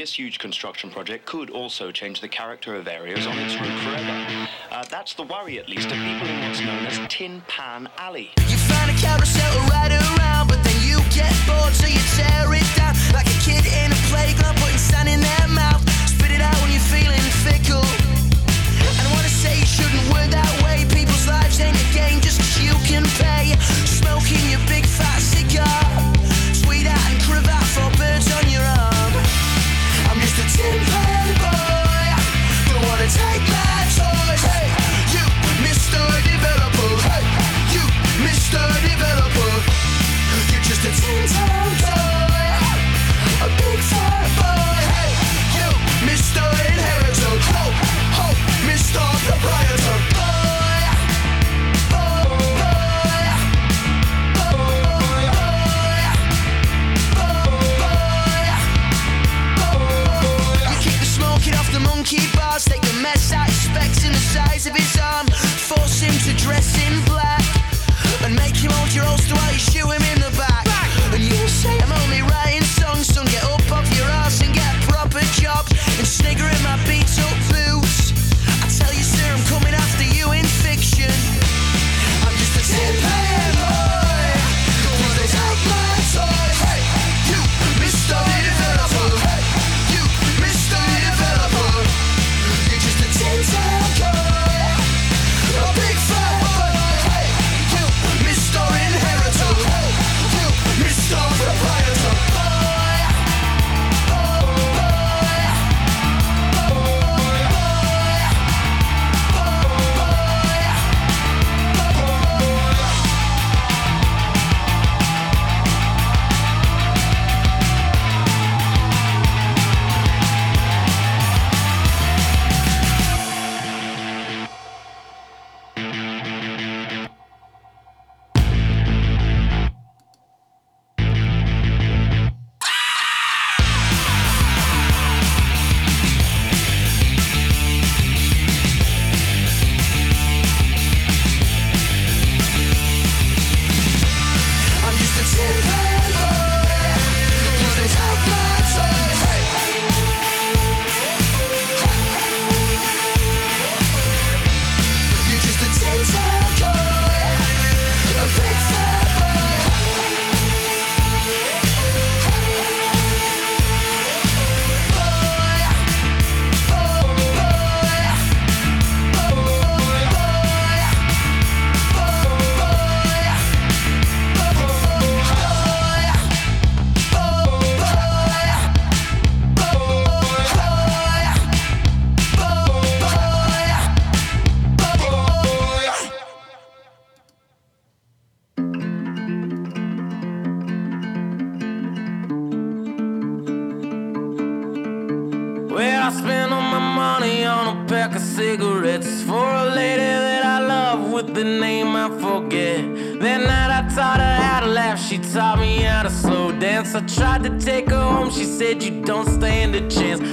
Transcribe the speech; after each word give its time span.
This 0.00 0.14
huge 0.14 0.38
construction 0.38 0.88
project 0.88 1.26
could 1.26 1.50
also 1.50 1.92
change 1.92 2.22
the 2.22 2.28
character 2.28 2.74
of 2.74 2.88
areas 2.88 3.26
on 3.26 3.36
its 3.36 3.54
route 3.60 3.80
forever. 3.84 4.48
Uh, 4.70 4.82
that's 4.88 5.12
the 5.12 5.24
worry, 5.24 5.58
at 5.58 5.68
least, 5.68 5.92
of 5.92 5.98
people 6.00 6.26
in 6.26 6.40
what's 6.40 6.60
known 6.62 6.86
as 6.86 6.98
Tin 7.10 7.42
Pan 7.48 7.86
Alley. 7.98 8.30
You 8.48 8.56
find 8.56 8.90
a 8.90 8.96
carousel 8.96 9.52
around, 9.68 10.48
but 10.48 10.56
then 10.64 10.80
you 10.80 11.04
get 11.12 11.36
bored, 11.44 11.74
so 11.76 11.86
you 11.86 12.00
tear 12.16 12.48
it 12.48 12.64
down 12.80 12.96
like 13.12 13.28
a 13.28 13.38
kid 13.44 13.60
in 13.68 13.92
a 13.92 14.00
playground, 14.08 14.56
putting 14.56 14.80
sand 14.80 15.06
in 15.06 15.20
their 15.20 15.48
mouth. 15.48 15.84
Spit 16.08 16.30
it 16.30 16.40
out 16.40 16.56
when 16.64 16.72
you're 16.72 16.88
feeling 16.88 17.20
fickle. 17.44 17.84
And 17.84 19.04
I 19.04 19.12
wanna 19.12 19.28
say 19.28 19.60
you 19.60 19.68
shouldn't 19.68 20.32
that 20.32 20.48
way. 20.64 20.88
People's 20.88 21.28
lives 21.28 21.60
ain't 21.60 21.76
a 21.76 21.88
game 21.92 22.24
you 22.64 22.72
can 22.88 23.04
pay. 23.20 23.52
Smoking 23.84 24.48
your 24.48 24.64
big 24.64 24.86
fat 24.86 25.20
cigar, 25.20 25.68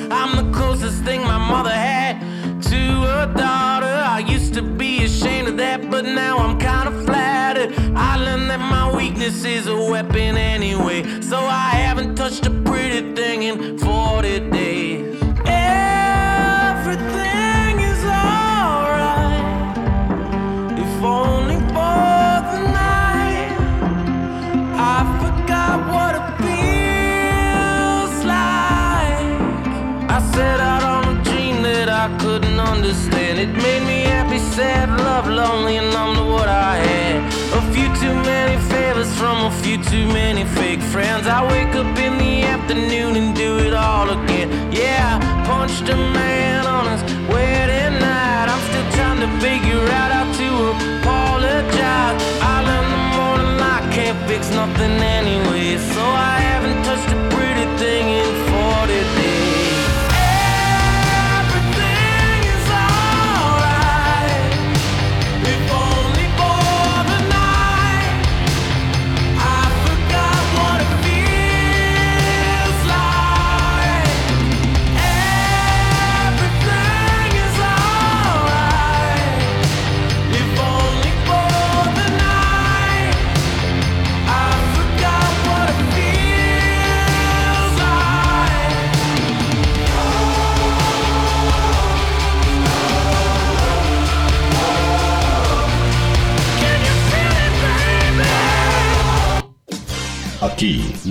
I'm 0.10 0.36
the 0.38 0.58
closest 0.58 1.04
thing 1.04 1.22
my 1.22 1.38
mother 1.38 1.72
had 1.72 2.22
to 2.64 2.78
a 2.78 3.34
daughter. 3.36 3.86
I 3.86 4.20
used 4.20 4.54
to 4.54 4.62
be 4.62 5.04
ashamed 5.04 5.50
of 5.50 5.58
that, 5.58 5.90
but 5.90 6.06
now 6.06 6.38
I'm 6.38 6.58
kinda 6.58 6.92
flattered. 7.06 7.74
I 7.96 8.16
learned 8.18 8.50
that 8.50 8.60
my 8.60 8.96
weakness 8.96 9.44
is 9.44 9.68
a 9.68 9.76
weapon 9.76 10.38
anyway, 10.38 11.04
so 11.22 11.38
I 11.38 11.72
haven't 11.86 12.16
touched 12.16 12.46
a 12.46 12.52
pretty 12.52 13.14
thing 13.16 13.44
in 13.44 13.78
40 13.78 14.40
days. 14.52 14.87
Sad, 34.58 34.90
love, 34.90 35.28
lonely, 35.28 35.78
and 35.78 35.94
numb 35.94 36.16
to 36.16 36.24
what 36.24 36.50
I 36.50 36.78
had. 36.78 37.18
A 37.60 37.62
few 37.74 37.88
too 38.02 38.16
many 38.32 38.58
favors 38.74 39.12
from 39.20 39.38
a 39.46 39.52
few 39.62 39.78
too 39.92 40.08
many 40.08 40.46
fake 40.58 40.82
friends. 40.94 41.28
I 41.28 41.42
wake 41.54 41.76
up 41.76 41.94
in 42.06 42.18
the 42.18 42.42
afternoon 42.42 43.12
and 43.20 43.36
do 43.36 43.60
it 43.60 43.76
all 43.76 44.10
again. 44.10 44.50
Yeah, 44.72 45.20
I 45.22 45.46
punched 45.46 45.88
a 45.96 45.96
man 45.96 46.66
on 46.66 46.84
his 46.94 47.04
wedding 47.32 48.00
night. 48.02 48.48
I'm 48.54 48.64
still 48.70 48.90
trying 48.98 49.22
to 49.26 49.32
figure 49.46 49.86
out 50.00 50.10
how 50.18 50.26
to 50.42 50.50
apologize. 50.74 52.18
I 52.54 52.56
learned 52.68 52.92
the 52.98 53.04
morning 53.18 53.58
I 53.78 53.80
can't 53.96 54.20
fix 54.28 54.50
nothing 54.50 54.96
anyway, 55.18 55.78
so 55.94 56.02
I 56.02 56.47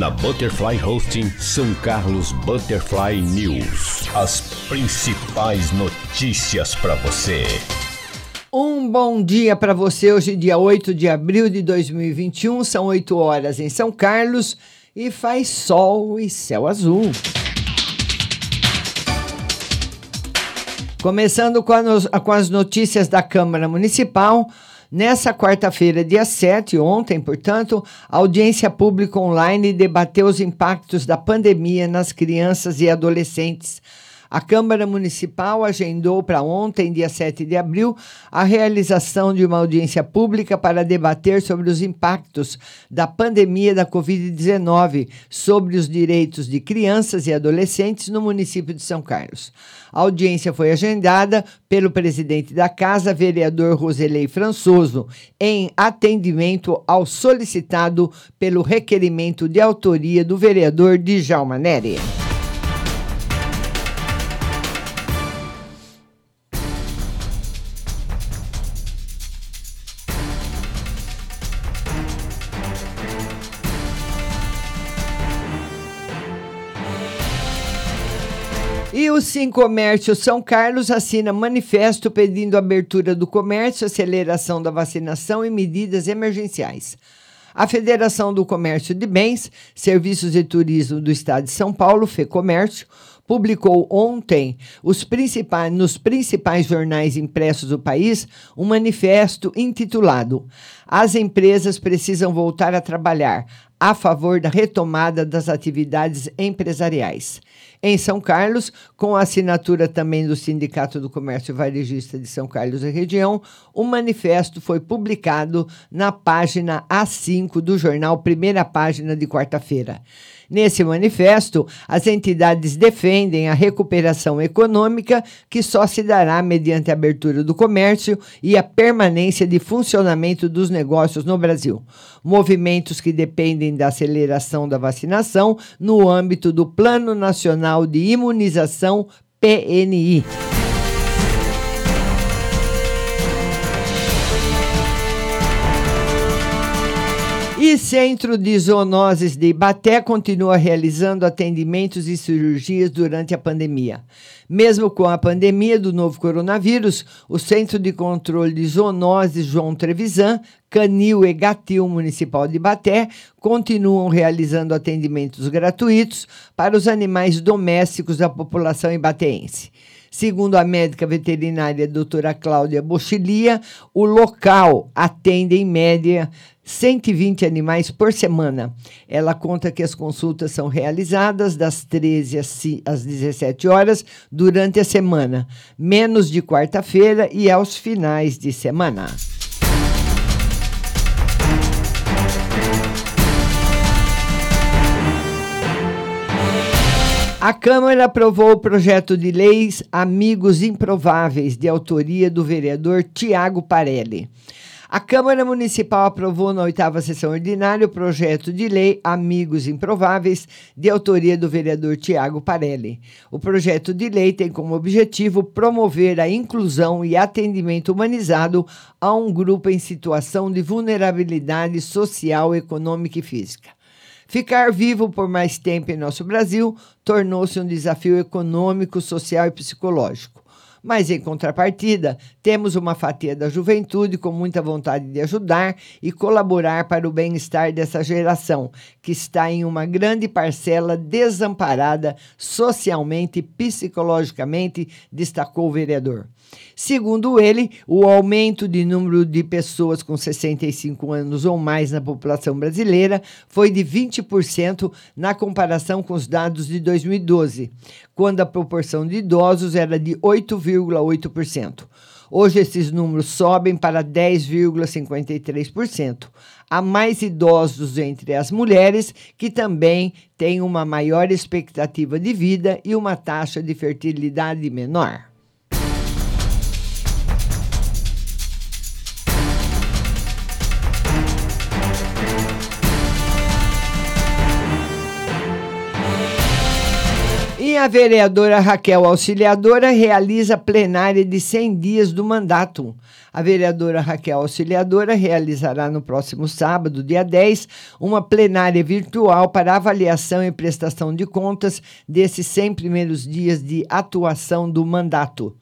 na 0.06 0.10
Butterfly 0.10 0.80
Hosting 0.84 1.28
São 1.30 1.74
Carlos 1.82 2.30
Butterfly 2.30 3.20
News. 3.22 4.08
As 4.14 4.40
principais 4.68 5.72
notícias 5.72 6.76
para 6.76 6.94
você. 6.94 7.42
Um 8.52 8.88
bom 8.88 9.20
dia 9.20 9.56
para 9.56 9.74
você. 9.74 10.12
Hoje, 10.12 10.36
dia 10.36 10.56
8 10.58 10.94
de 10.94 11.08
abril 11.08 11.50
de 11.50 11.60
2021, 11.60 12.62
são 12.62 12.84
8 12.84 13.16
horas 13.16 13.58
em 13.58 13.68
São 13.68 13.90
Carlos 13.90 14.56
e 14.94 15.10
faz 15.10 15.48
sol 15.48 16.20
e 16.20 16.30
céu 16.30 16.68
azul. 16.68 17.10
Começando 21.02 21.64
com, 21.64 21.74
com 22.22 22.30
as 22.30 22.48
notícias 22.48 23.08
da 23.08 23.24
Câmara 23.24 23.66
Municipal. 23.66 24.48
Nessa 24.90 25.34
quarta-feira, 25.34 26.04
dia 26.04 26.24
7, 26.24 26.78
ontem, 26.78 27.20
portanto, 27.20 27.84
a 28.08 28.18
audiência 28.18 28.70
pública 28.70 29.18
online 29.18 29.72
debateu 29.72 30.26
os 30.26 30.40
impactos 30.40 31.04
da 31.04 31.16
pandemia 31.16 31.88
nas 31.88 32.12
crianças 32.12 32.80
e 32.80 32.88
adolescentes 32.88 33.82
a 34.30 34.40
Câmara 34.40 34.86
Municipal 34.86 35.64
agendou 35.64 36.22
para 36.22 36.42
ontem, 36.42 36.92
dia 36.92 37.08
7 37.08 37.44
de 37.44 37.56
abril, 37.56 37.96
a 38.30 38.42
realização 38.42 39.32
de 39.32 39.44
uma 39.44 39.58
audiência 39.58 40.02
pública 40.02 40.58
para 40.58 40.84
debater 40.84 41.40
sobre 41.40 41.70
os 41.70 41.82
impactos 41.82 42.58
da 42.90 43.06
pandemia 43.06 43.74
da 43.74 43.86
Covid-19 43.86 45.08
sobre 45.28 45.76
os 45.76 45.88
direitos 45.88 46.48
de 46.48 46.60
crianças 46.60 47.26
e 47.26 47.32
adolescentes 47.32 48.08
no 48.08 48.20
município 48.20 48.74
de 48.74 48.82
São 48.82 49.00
Carlos. 49.00 49.52
A 49.92 50.00
audiência 50.00 50.52
foi 50.52 50.72
agendada 50.72 51.44
pelo 51.68 51.90
presidente 51.90 52.52
da 52.52 52.68
Casa, 52.68 53.14
vereador 53.14 53.76
Roselei 53.76 54.28
Françoso, 54.28 55.06
em 55.40 55.70
atendimento 55.76 56.82
ao 56.86 57.06
solicitado 57.06 58.12
pelo 58.38 58.62
requerimento 58.62 59.48
de 59.48 59.60
autoria 59.60 60.24
do 60.24 60.36
vereador 60.36 60.98
Djalma 60.98 61.58
Neri. 61.58 61.96
E 78.98 79.10
o 79.10 79.20
Sim 79.20 79.50
Comércio 79.50 80.16
São 80.16 80.40
Carlos 80.40 80.90
assina 80.90 81.30
manifesto 81.30 82.10
pedindo 82.10 82.56
abertura 82.56 83.14
do 83.14 83.26
comércio, 83.26 83.84
aceleração 83.84 84.62
da 84.62 84.70
vacinação 84.70 85.44
e 85.44 85.50
medidas 85.50 86.08
emergenciais. 86.08 86.96
A 87.54 87.66
Federação 87.66 88.32
do 88.32 88.46
Comércio 88.46 88.94
de 88.94 89.06
Bens, 89.06 89.52
Serviços 89.74 90.34
e 90.34 90.42
Turismo 90.42 90.98
do 90.98 91.10
Estado 91.10 91.44
de 91.44 91.50
São 91.50 91.74
Paulo, 91.74 92.06
FEComércio, 92.06 92.86
publicou 93.26 93.86
ontem 93.90 94.56
principais, 95.10 95.70
nos 95.70 95.98
principais 95.98 96.64
jornais 96.64 97.18
impressos 97.18 97.68
do 97.68 97.78
país 97.78 98.26
um 98.56 98.64
manifesto 98.64 99.52
intitulado 99.54 100.48
As 100.86 101.14
empresas 101.14 101.78
precisam 101.78 102.32
voltar 102.32 102.74
a 102.74 102.80
trabalhar 102.80 103.44
a 103.78 103.94
favor 103.94 104.40
da 104.40 104.48
retomada 104.48 105.26
das 105.26 105.50
atividades 105.50 106.30
empresariais 106.38 107.42
em 107.82 107.96
São 107.98 108.20
Carlos, 108.20 108.72
com 108.96 109.14
a 109.14 109.22
assinatura 109.22 109.88
também 109.88 110.26
do 110.26 110.36
Sindicato 110.36 111.00
do 111.00 111.10
Comércio 111.10 111.54
Varejista 111.54 112.18
de 112.18 112.26
São 112.26 112.46
Carlos 112.46 112.82
e 112.82 112.90
região, 112.90 113.42
o 113.74 113.84
manifesto 113.84 114.60
foi 114.60 114.80
publicado 114.80 115.68
na 115.90 116.10
página 116.10 116.84
A5 116.88 117.60
do 117.60 117.78
jornal 117.78 118.18
Primeira 118.18 118.64
Página 118.64 119.16
de 119.16 119.26
quarta-feira. 119.26 120.00
Nesse 120.50 120.84
manifesto, 120.84 121.66
as 121.88 122.06
entidades 122.06 122.76
defendem 122.76 123.48
a 123.48 123.54
recuperação 123.54 124.40
econômica 124.40 125.22
que 125.50 125.62
só 125.62 125.86
se 125.86 126.02
dará 126.02 126.42
mediante 126.42 126.90
a 126.90 126.94
abertura 126.94 127.42
do 127.42 127.54
comércio 127.54 128.18
e 128.42 128.56
a 128.56 128.62
permanência 128.62 129.46
de 129.46 129.58
funcionamento 129.58 130.48
dos 130.48 130.70
negócios 130.70 131.24
no 131.24 131.36
Brasil. 131.36 131.82
Movimentos 132.22 133.00
que 133.00 133.12
dependem 133.12 133.74
da 133.76 133.88
aceleração 133.88 134.68
da 134.68 134.78
vacinação 134.78 135.58
no 135.78 136.08
âmbito 136.08 136.52
do 136.52 136.66
Plano 136.66 137.14
Nacional 137.14 137.86
de 137.86 137.98
Imunização 137.98 139.06
PNI. 139.40 140.24
Centro 147.78 148.38
de 148.38 148.58
Zoonoses 148.58 149.36
de 149.36 149.48
Ibaté 149.48 150.00
continua 150.00 150.56
realizando 150.56 151.24
atendimentos 151.26 152.08
e 152.08 152.16
cirurgias 152.16 152.90
durante 152.90 153.34
a 153.34 153.38
pandemia. 153.38 154.04
Mesmo 154.48 154.90
com 154.90 155.06
a 155.06 155.18
pandemia 155.18 155.78
do 155.78 155.92
novo 155.92 156.20
coronavírus, 156.20 157.04
o 157.28 157.38
Centro 157.38 157.78
de 157.78 157.92
Controle 157.92 158.52
de 158.52 158.66
Zoonoses 158.66 159.46
João 159.46 159.74
Trevisan, 159.74 160.40
Canil 160.70 161.24
e 161.24 161.32
Gatil 161.32 161.88
Municipal 161.88 162.46
de 162.46 162.56
Ibaté 162.56 163.08
continuam 163.40 164.08
realizando 164.08 164.74
atendimentos 164.74 165.48
gratuitos 165.48 166.26
para 166.56 166.76
os 166.76 166.86
animais 166.86 167.40
domésticos 167.40 168.18
da 168.18 168.28
população 168.28 168.92
ibateense. 168.92 169.70
Segundo 170.18 170.54
a 170.54 170.64
médica 170.64 171.06
veterinária 171.06 171.86
doutora 171.86 172.32
Cláudia 172.32 172.80
Bochilia, 172.80 173.60
o 173.92 174.06
local 174.06 174.90
atende 174.94 175.54
em 175.56 175.64
média 175.66 176.30
120 176.64 177.44
animais 177.44 177.90
por 177.90 178.14
semana. 178.14 178.74
Ela 179.06 179.34
conta 179.34 179.70
que 179.70 179.82
as 179.82 179.94
consultas 179.94 180.52
são 180.52 180.68
realizadas 180.68 181.54
das 181.54 181.84
13 181.84 182.38
às 182.86 183.04
17 183.04 183.68
horas 183.68 184.06
durante 184.32 184.80
a 184.80 184.84
semana, 184.84 185.46
menos 185.78 186.30
de 186.30 186.40
quarta-feira 186.40 187.28
e 187.30 187.50
aos 187.50 187.76
finais 187.76 188.38
de 188.38 188.54
semana. 188.54 189.08
A 197.46 197.54
Câmara 197.54 198.06
aprovou 198.06 198.50
o 198.50 198.58
projeto 198.58 199.16
de 199.16 199.30
leis 199.30 199.80
Amigos 199.92 200.64
Improváveis, 200.64 201.56
de 201.56 201.68
autoria 201.68 202.28
do 202.28 202.42
vereador 202.42 203.04
Tiago 203.04 203.62
Parelli. 203.62 204.28
A 204.88 204.98
Câmara 204.98 205.44
Municipal 205.44 206.06
aprovou 206.06 206.52
na 206.52 206.64
oitava 206.64 207.00
sessão 207.00 207.30
ordinária 207.30 207.86
o 207.86 207.88
projeto 207.88 208.52
de 208.52 208.66
lei 208.66 209.00
Amigos 209.04 209.68
Improváveis, 209.68 210.48
de 210.76 210.90
autoria 210.90 211.38
do 211.38 211.48
vereador 211.48 211.96
Tiago 211.96 212.40
Parelli. 212.40 212.98
O 213.30 213.38
projeto 213.38 213.94
de 213.94 214.08
lei 214.08 214.32
tem 214.32 214.48
como 214.48 214.74
objetivo 214.74 215.44
promover 215.44 216.18
a 216.18 216.28
inclusão 216.28 217.04
e 217.04 217.16
atendimento 217.16 217.92
humanizado 217.92 218.66
a 219.00 219.14
um 219.14 219.32
grupo 219.32 219.70
em 219.70 219.78
situação 219.78 220.50
de 220.50 220.62
vulnerabilidade 220.62 221.80
social, 221.80 222.56
econômica 222.56 223.20
e 223.20 223.22
física. 223.22 223.75
Ficar 224.26 224.72
vivo 224.72 225.08
por 225.08 225.28
mais 225.28 225.58
tempo 225.58 225.90
em 225.90 225.96
nosso 225.96 226.24
Brasil 226.24 226.76
tornou-se 227.04 227.58
um 227.60 227.66
desafio 227.66 228.18
econômico, 228.18 229.00
social 229.00 229.46
e 229.46 229.50
psicológico. 229.50 230.45
Mas, 230.86 231.10
em 231.10 231.18
contrapartida, 231.18 232.16
temos 232.40 232.76
uma 232.76 232.94
fatia 232.94 233.34
da 233.34 233.48
juventude 233.48 234.16
com 234.16 234.30
muita 234.30 234.62
vontade 234.62 235.04
de 235.04 235.20
ajudar 235.20 235.74
e 236.00 236.12
colaborar 236.12 236.86
para 236.86 237.08
o 237.08 237.12
bem-estar 237.12 237.72
dessa 237.72 238.04
geração, 238.04 238.70
que 239.02 239.10
está 239.10 239.50
em 239.50 239.64
uma 239.64 239.84
grande 239.84 240.28
parcela 240.28 240.96
desamparada 240.96 242.14
socialmente 242.38 243.40
e 243.40 243.42
psicologicamente, 243.42 244.86
destacou 245.10 245.68
o 245.68 245.72
vereador. 245.72 246.28
Segundo 246.74 247.40
ele, 247.40 247.70
o 247.86 248.04
aumento 248.04 248.68
de 248.68 248.84
número 248.84 249.24
de 249.24 249.42
pessoas 249.42 250.02
com 250.02 250.16
65 250.16 251.10
anos 251.10 251.44
ou 251.44 251.56
mais 251.56 251.90
na 251.90 252.00
população 252.00 252.56
brasileira 252.58 253.22
foi 253.48 253.70
de 253.70 253.84
20% 253.84 254.92
na 255.16 255.34
comparação 255.34 256.02
com 256.02 256.14
os 256.14 256.26
dados 256.26 256.66
de 256.66 256.78
2012, 256.78 257.72
quando 258.14 258.40
a 258.40 258.46
proporção 258.46 259.06
de 259.06 259.16
idosos 259.16 259.74
era 259.74 259.98
de 259.98 260.18
8,8%. 260.78 261.84
Hoje 262.30 262.58
esses 262.58 262.90
números 262.90 263.26
sobem 263.26 263.76
para 263.76 264.02
10,53%. 264.02 266.28
Há 266.68 266.82
mais 266.82 267.22
idosos 267.22 267.98
entre 267.98 268.34
as 268.34 268.50
mulheres, 268.50 269.14
que 269.38 269.48
também 269.48 270.12
têm 270.36 270.60
uma 270.60 270.84
maior 270.84 271.30
expectativa 271.30 272.18
de 272.18 272.32
vida 272.32 272.80
e 272.84 272.96
uma 272.96 273.14
taxa 273.14 273.62
de 273.62 273.72
fertilidade 273.74 274.68
menor. 274.70 275.35
A 287.76 287.88
vereadora 287.88 288.58
Raquel 288.58 289.04
Auxiliadora 289.04 289.90
realiza 289.90 290.56
plenária 290.56 291.24
de 291.24 291.38
100 291.38 291.78
dias 291.78 292.12
do 292.12 292.24
mandato. 292.24 292.96
A 293.32 293.42
vereadora 293.42 294.00
Raquel 294.00 294.38
Auxiliadora 294.38 295.14
realizará 295.14 295.90
no 295.90 296.00
próximo 296.00 296.48
sábado, 296.48 297.02
dia 297.04 297.22
10, 297.22 297.68
uma 298.00 298.22
plenária 298.22 298.82
virtual 298.82 299.50
para 299.50 299.76
avaliação 299.76 300.42
e 300.42 300.50
prestação 300.50 301.14
de 301.14 301.26
contas 301.26 301.82
desses 302.08 302.46
100 302.46 302.74
primeiros 302.74 303.26
dias 303.26 303.62
de 303.62 303.84
atuação 303.90 304.70
do 304.70 304.84
mandato. 304.84 305.54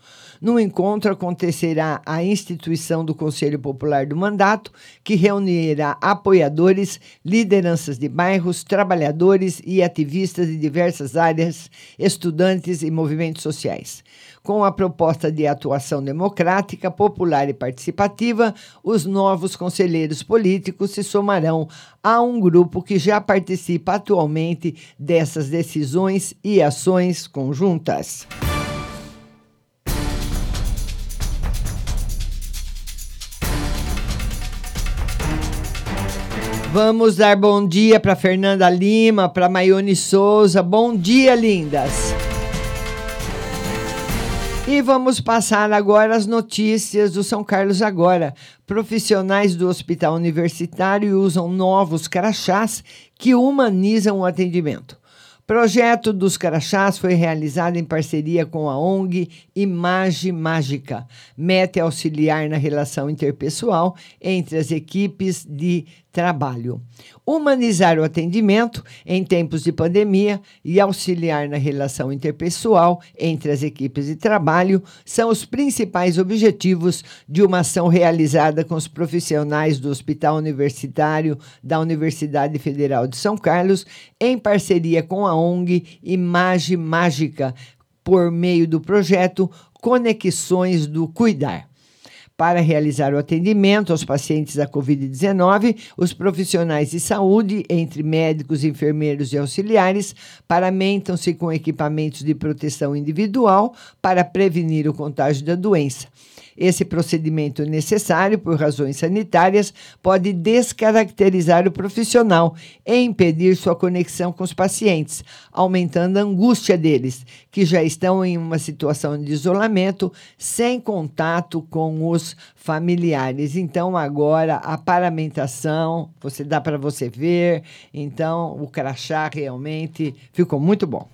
No 0.44 0.60
encontro 0.60 1.10
acontecerá 1.10 2.02
a 2.04 2.22
instituição 2.22 3.02
do 3.02 3.14
Conselho 3.14 3.58
Popular 3.58 4.04
do 4.04 4.14
Mandato, 4.14 4.70
que 5.02 5.14
reunirá 5.14 5.96
apoiadores, 6.02 7.00
lideranças 7.24 7.98
de 7.98 8.10
bairros, 8.10 8.62
trabalhadores 8.62 9.62
e 9.64 9.82
ativistas 9.82 10.46
de 10.46 10.58
diversas 10.58 11.16
áreas, 11.16 11.70
estudantes 11.98 12.82
e 12.82 12.90
movimentos 12.90 13.42
sociais. 13.42 14.04
Com 14.42 14.62
a 14.62 14.70
proposta 14.70 15.32
de 15.32 15.46
atuação 15.46 16.04
democrática, 16.04 16.90
popular 16.90 17.48
e 17.48 17.54
participativa, 17.54 18.54
os 18.82 19.06
novos 19.06 19.56
conselheiros 19.56 20.22
políticos 20.22 20.90
se 20.90 21.02
somarão 21.02 21.66
a 22.02 22.20
um 22.20 22.38
grupo 22.38 22.82
que 22.82 22.98
já 22.98 23.18
participa 23.18 23.94
atualmente 23.94 24.76
dessas 24.98 25.48
decisões 25.48 26.34
e 26.44 26.60
ações 26.60 27.26
conjuntas. 27.26 28.26
Vamos 36.75 37.14
dar 37.14 37.37
bom 37.37 37.64
dia 37.64 38.00
para 38.00 38.16
Fernanda 38.16 38.69
Lima, 38.69 39.28
para 39.28 39.49
Maione 39.49 39.95
Souza. 39.95 40.61
Bom 40.61 40.97
dia, 40.97 41.33
lindas. 41.37 42.12
E 44.66 44.83
vamos 44.83 45.21
passar 45.21 45.73
agora 45.73 46.16
as 46.16 46.26
notícias 46.26 47.12
do 47.12 47.23
São 47.23 47.45
Carlos 47.45 47.81
Agora. 47.81 48.35
Profissionais 48.66 49.54
do 49.54 49.69
Hospital 49.69 50.14
Universitário 50.14 51.21
usam 51.21 51.49
novos 51.49 52.09
crachás 52.09 52.83
que 53.16 53.37
humanizam 53.37 54.19
o 54.19 54.25
atendimento. 54.25 54.99
Projeto 55.47 56.11
dos 56.11 56.38
Crachás 56.38 56.97
foi 56.97 57.12
realizado 57.12 57.76
em 57.76 57.85
parceria 57.85 58.47
com 58.47 58.71
a 58.71 58.78
ONG 58.78 59.28
Imagem 59.54 60.33
Mágica, 60.33 61.07
meta 61.37 61.83
auxiliar 61.83 62.49
na 62.49 62.57
relação 62.57 63.11
interpessoal 63.11 63.95
entre 64.23 64.57
as 64.57 64.71
equipes 64.71 65.45
de 65.47 65.85
trabalho. 66.14 66.80
Humanizar 67.26 67.99
o 67.99 68.04
atendimento 68.04 68.85
em 69.04 69.25
tempos 69.25 69.64
de 69.64 69.73
pandemia 69.73 70.40
e 70.64 70.78
auxiliar 70.78 71.49
na 71.49 71.56
relação 71.56 72.12
interpessoal 72.12 73.02
entre 73.18 73.50
as 73.50 73.64
equipes 73.64 74.06
de 74.06 74.14
trabalho 74.14 74.80
são 75.04 75.28
os 75.28 75.44
principais 75.44 76.16
objetivos 76.16 77.02
de 77.28 77.42
uma 77.42 77.59
ação 77.59 77.88
realizada 77.88 78.64
com 78.64 78.76
os 78.76 78.87
profissionais 78.87 79.80
do 79.80 79.90
Hospital 79.90 80.37
Universitário 80.37 81.37
da 81.62 81.80
Universidade 81.80 82.59
Federal 82.61 83.09
de 83.09 83.16
São 83.16 83.37
Carlos, 83.37 83.85
em 84.21 84.38
parceria 84.38 85.02
com 85.02 85.26
a 85.26 85.35
ONG 85.35 85.99
Imagem 86.00 86.76
Mágica, 86.76 87.52
por 88.04 88.30
meio 88.30 88.68
do 88.68 88.80
projeto 88.80 89.50
Conexões 89.80 90.87
do 90.87 91.09
Cuidar. 91.09 91.74
Para 92.37 92.61
realizar 92.61 93.14
o 93.14 93.19
atendimento 93.19 93.93
aos 93.93 94.05
pacientes 94.05 94.57
da 94.57 94.67
Covid-19, 94.67 95.76
os 95.97 96.12
profissionais 96.12 96.91
de 96.91 96.99
saúde, 96.99 97.64
entre 97.71 98.03
médicos, 98.03 98.64
enfermeiros 98.64 99.33
e 99.33 99.38
auxiliares, 99.38 100.17
paramentam-se 100.49 101.33
com 101.35 101.53
equipamentos 101.53 102.25
de 102.25 102.35
proteção 102.35 102.97
individual 102.97 103.73
para 104.03 104.25
prevenir 104.25 104.88
o 104.88 104.93
contágio 104.93 105.45
da 105.45 105.55
doença. 105.55 106.09
Esse 106.56 106.84
procedimento 106.84 107.64
necessário 107.64 108.38
por 108.38 108.58
razões 108.58 108.96
sanitárias 108.96 109.73
pode 110.02 110.32
descaracterizar 110.32 111.66
o 111.66 111.73
profissional 111.73 112.54
e 112.87 112.96
impedir 112.96 113.56
sua 113.56 113.75
conexão 113.75 114.32
com 114.32 114.44
os 114.44 114.52
pacientes, 114.52 115.25
aumentando 115.52 116.18
a 116.18 116.23
angústia 116.23 116.78
deles, 116.78 117.25
que 117.50 117.64
já 117.64 117.82
estão 117.82 118.25
em 118.25 118.38
uma 118.38 118.58
situação 118.58 119.20
de 119.20 119.32
isolamento, 119.32 120.12
sem 120.38 120.80
contato 120.80 121.62
com 121.70 122.08
os 122.08 122.37
familiares. 122.54 123.56
Então, 123.56 123.96
agora 123.96 124.56
a 124.56 124.78
paramentação, 124.78 126.11
você 126.20 126.44
dá 126.44 126.61
para 126.61 126.78
você 126.78 127.08
ver. 127.08 127.62
Então, 127.92 128.56
o 128.61 128.68
crachá 128.68 129.30
realmente 129.32 130.14
ficou 130.32 130.61
muito 130.61 130.87
bom. 130.87 131.13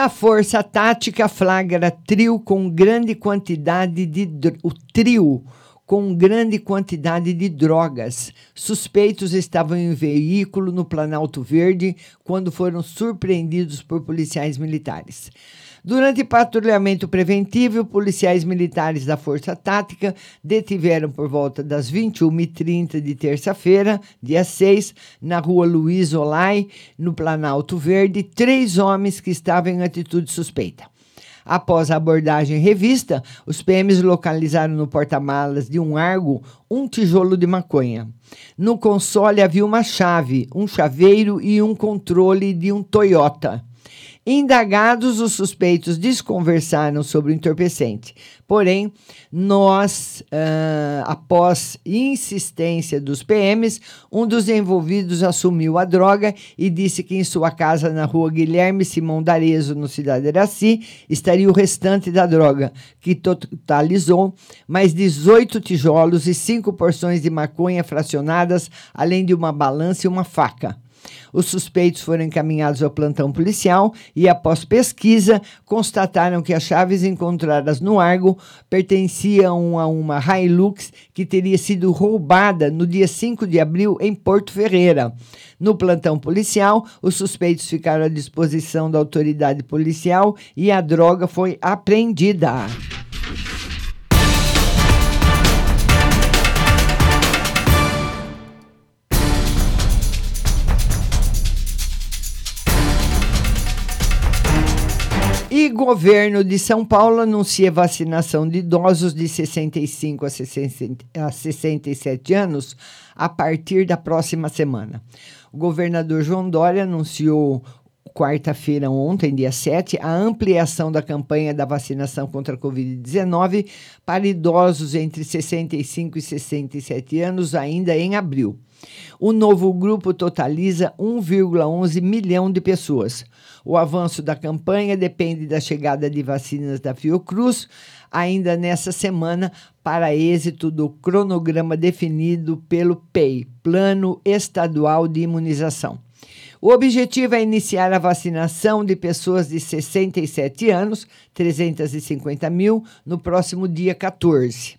A 0.00 0.08
Força 0.08 0.62
Tática 0.62 1.28
flagra 1.28 1.90
trio 1.90 2.40
com 2.40 2.70
grande 2.70 3.14
quantidade 3.14 4.06
de 4.06 4.26
o 4.62 4.72
trio 4.94 5.44
com 5.84 6.14
grande 6.14 6.58
quantidade 6.58 7.34
de 7.34 7.50
drogas. 7.50 8.32
Suspeitos 8.54 9.34
estavam 9.34 9.76
em 9.76 9.90
um 9.90 9.94
veículo 9.94 10.72
no 10.72 10.86
Planalto 10.86 11.42
Verde 11.42 11.94
quando 12.24 12.50
foram 12.50 12.82
surpreendidos 12.82 13.82
por 13.82 14.00
policiais 14.00 14.56
militares. 14.56 15.30
Durante 15.82 16.22
patrulhamento 16.22 17.08
preventivo, 17.08 17.86
policiais 17.86 18.44
militares 18.44 19.06
da 19.06 19.16
Força 19.16 19.56
Tática 19.56 20.14
detiveram 20.44 21.10
por 21.10 21.26
volta 21.26 21.62
das 21.62 21.90
21h30 21.90 23.00
de 23.00 23.14
terça-feira, 23.14 23.98
dia 24.22 24.44
6, 24.44 24.94
na 25.22 25.38
rua 25.38 25.64
Luiz 25.64 26.12
Olai, 26.12 26.66
no 26.98 27.14
Planalto 27.14 27.78
Verde, 27.78 28.22
três 28.22 28.76
homens 28.76 29.20
que 29.20 29.30
estavam 29.30 29.72
em 29.72 29.82
atitude 29.82 30.30
suspeita. 30.30 30.84
Após 31.46 31.90
a 31.90 31.96
abordagem 31.96 32.58
revista, 32.60 33.22
os 33.46 33.62
PMs 33.62 34.02
localizaram 34.02 34.74
no 34.74 34.86
porta-malas 34.86 35.68
de 35.68 35.80
um 35.80 35.96
Argo 35.96 36.42
um 36.70 36.86
tijolo 36.86 37.38
de 37.38 37.46
maconha. 37.46 38.06
No 38.56 38.76
console 38.76 39.40
havia 39.40 39.64
uma 39.64 39.82
chave, 39.82 40.46
um 40.54 40.68
chaveiro 40.68 41.40
e 41.40 41.62
um 41.62 41.74
controle 41.74 42.52
de 42.52 42.70
um 42.70 42.82
Toyota. 42.82 43.64
Indagados, 44.26 45.18
os 45.18 45.32
suspeitos 45.32 45.96
desconversaram 45.96 47.02
sobre 47.02 47.32
o 47.32 47.34
entorpecente. 47.34 48.14
Porém, 48.46 48.92
nós, 49.32 50.22
uh, 50.26 51.04
após 51.06 51.78
insistência 51.86 53.00
dos 53.00 53.22
PMs, 53.22 53.80
um 54.12 54.26
dos 54.26 54.46
envolvidos 54.50 55.22
assumiu 55.22 55.78
a 55.78 55.86
droga 55.86 56.34
e 56.58 56.68
disse 56.68 57.02
que 57.02 57.16
em 57.16 57.24
sua 57.24 57.50
casa 57.50 57.88
na 57.88 58.04
rua 58.04 58.30
Guilherme 58.30 58.84
Simão 58.84 59.22
Darezo, 59.22 59.74
no 59.74 59.88
Cidade 59.88 60.26
Iraci, 60.26 60.82
estaria 61.08 61.48
o 61.48 61.52
restante 61.52 62.10
da 62.10 62.26
droga, 62.26 62.74
que 63.00 63.14
totalizou 63.14 64.34
mais 64.68 64.92
18 64.92 65.62
tijolos 65.62 66.26
e 66.26 66.34
cinco 66.34 66.74
porções 66.74 67.22
de 67.22 67.30
maconha 67.30 67.82
fracionadas, 67.82 68.70
além 68.92 69.24
de 69.24 69.32
uma 69.32 69.50
balança 69.50 70.06
e 70.06 70.08
uma 70.08 70.24
faca. 70.24 70.76
Os 71.32 71.46
suspeitos 71.46 72.02
foram 72.02 72.24
encaminhados 72.24 72.82
ao 72.82 72.90
plantão 72.90 73.30
policial 73.30 73.94
e, 74.14 74.28
após 74.28 74.64
pesquisa, 74.64 75.40
constataram 75.64 76.42
que 76.42 76.52
as 76.52 76.62
chaves 76.62 77.04
encontradas 77.04 77.80
no 77.80 78.00
Argo 78.00 78.36
pertenciam 78.68 79.78
a 79.78 79.86
uma 79.86 80.20
Hilux 80.20 80.92
que 81.14 81.24
teria 81.24 81.58
sido 81.58 81.92
roubada 81.92 82.70
no 82.70 82.86
dia 82.86 83.06
5 83.06 83.46
de 83.46 83.60
abril 83.60 83.96
em 84.00 84.14
Porto 84.14 84.52
Ferreira. 84.52 85.12
No 85.58 85.74
plantão 85.74 86.18
policial, 86.18 86.84
os 87.00 87.16
suspeitos 87.16 87.68
ficaram 87.68 88.04
à 88.04 88.08
disposição 88.08 88.90
da 88.90 88.98
autoridade 88.98 89.62
policial 89.62 90.36
e 90.56 90.70
a 90.70 90.80
droga 90.80 91.26
foi 91.26 91.58
apreendida. 91.60 92.66
E 105.60 105.68
governo 105.68 106.42
de 106.42 106.58
São 106.58 106.86
Paulo 106.86 107.20
anuncia 107.20 107.70
vacinação 107.70 108.48
de 108.48 108.60
idosos 108.60 109.12
de 109.12 109.28
65 109.28 110.24
a, 110.24 110.30
60, 110.30 111.04
a 111.14 111.30
67 111.30 112.32
anos 112.32 112.74
a 113.14 113.28
partir 113.28 113.84
da 113.84 113.98
próxima 113.98 114.48
semana. 114.48 115.02
O 115.52 115.58
governador 115.58 116.22
João 116.22 116.48
Dória 116.48 116.84
anunciou 116.84 117.62
quarta-feira, 118.14 118.90
ontem, 118.90 119.34
dia 119.34 119.52
7, 119.52 119.98
a 120.00 120.10
ampliação 120.10 120.90
da 120.90 121.02
campanha 121.02 121.52
da 121.52 121.66
vacinação 121.66 122.26
contra 122.26 122.54
a 122.54 122.58
Covid-19 122.58 123.68
para 124.06 124.26
idosos 124.26 124.94
entre 124.94 125.22
65 125.22 126.16
e 126.16 126.22
67 126.22 127.20
anos, 127.20 127.54
ainda 127.54 127.94
em 127.94 128.16
abril. 128.16 128.58
O 129.18 129.32
novo 129.32 129.72
grupo 129.72 130.14
totaliza 130.14 130.94
1,11 130.98 132.00
milhão 132.00 132.50
de 132.50 132.60
pessoas. 132.60 133.24
O 133.64 133.76
avanço 133.76 134.22
da 134.22 134.34
campanha 134.34 134.96
depende 134.96 135.46
da 135.46 135.60
chegada 135.60 136.08
de 136.08 136.22
vacinas 136.22 136.80
da 136.80 136.94
Fiocruz, 136.94 137.68
ainda 138.10 138.56
nessa 138.56 138.92
semana, 138.92 139.52
para 139.82 140.14
êxito 140.14 140.70
do 140.70 140.88
cronograma 140.88 141.76
definido 141.76 142.56
pelo 142.68 142.96
PEI, 143.12 143.46
Plano 143.62 144.20
Estadual 144.24 145.06
de 145.06 145.20
Imunização. 145.20 145.98
O 146.62 146.70
objetivo 146.70 147.34
é 147.34 147.42
iniciar 147.42 147.90
a 147.90 147.98
vacinação 147.98 148.84
de 148.84 148.94
pessoas 148.94 149.48
de 149.48 149.58
67 149.58 150.70
anos, 150.70 151.06
350 151.32 152.50
mil, 152.50 152.84
no 153.04 153.18
próximo 153.18 153.66
dia 153.66 153.94
14. 153.94 154.78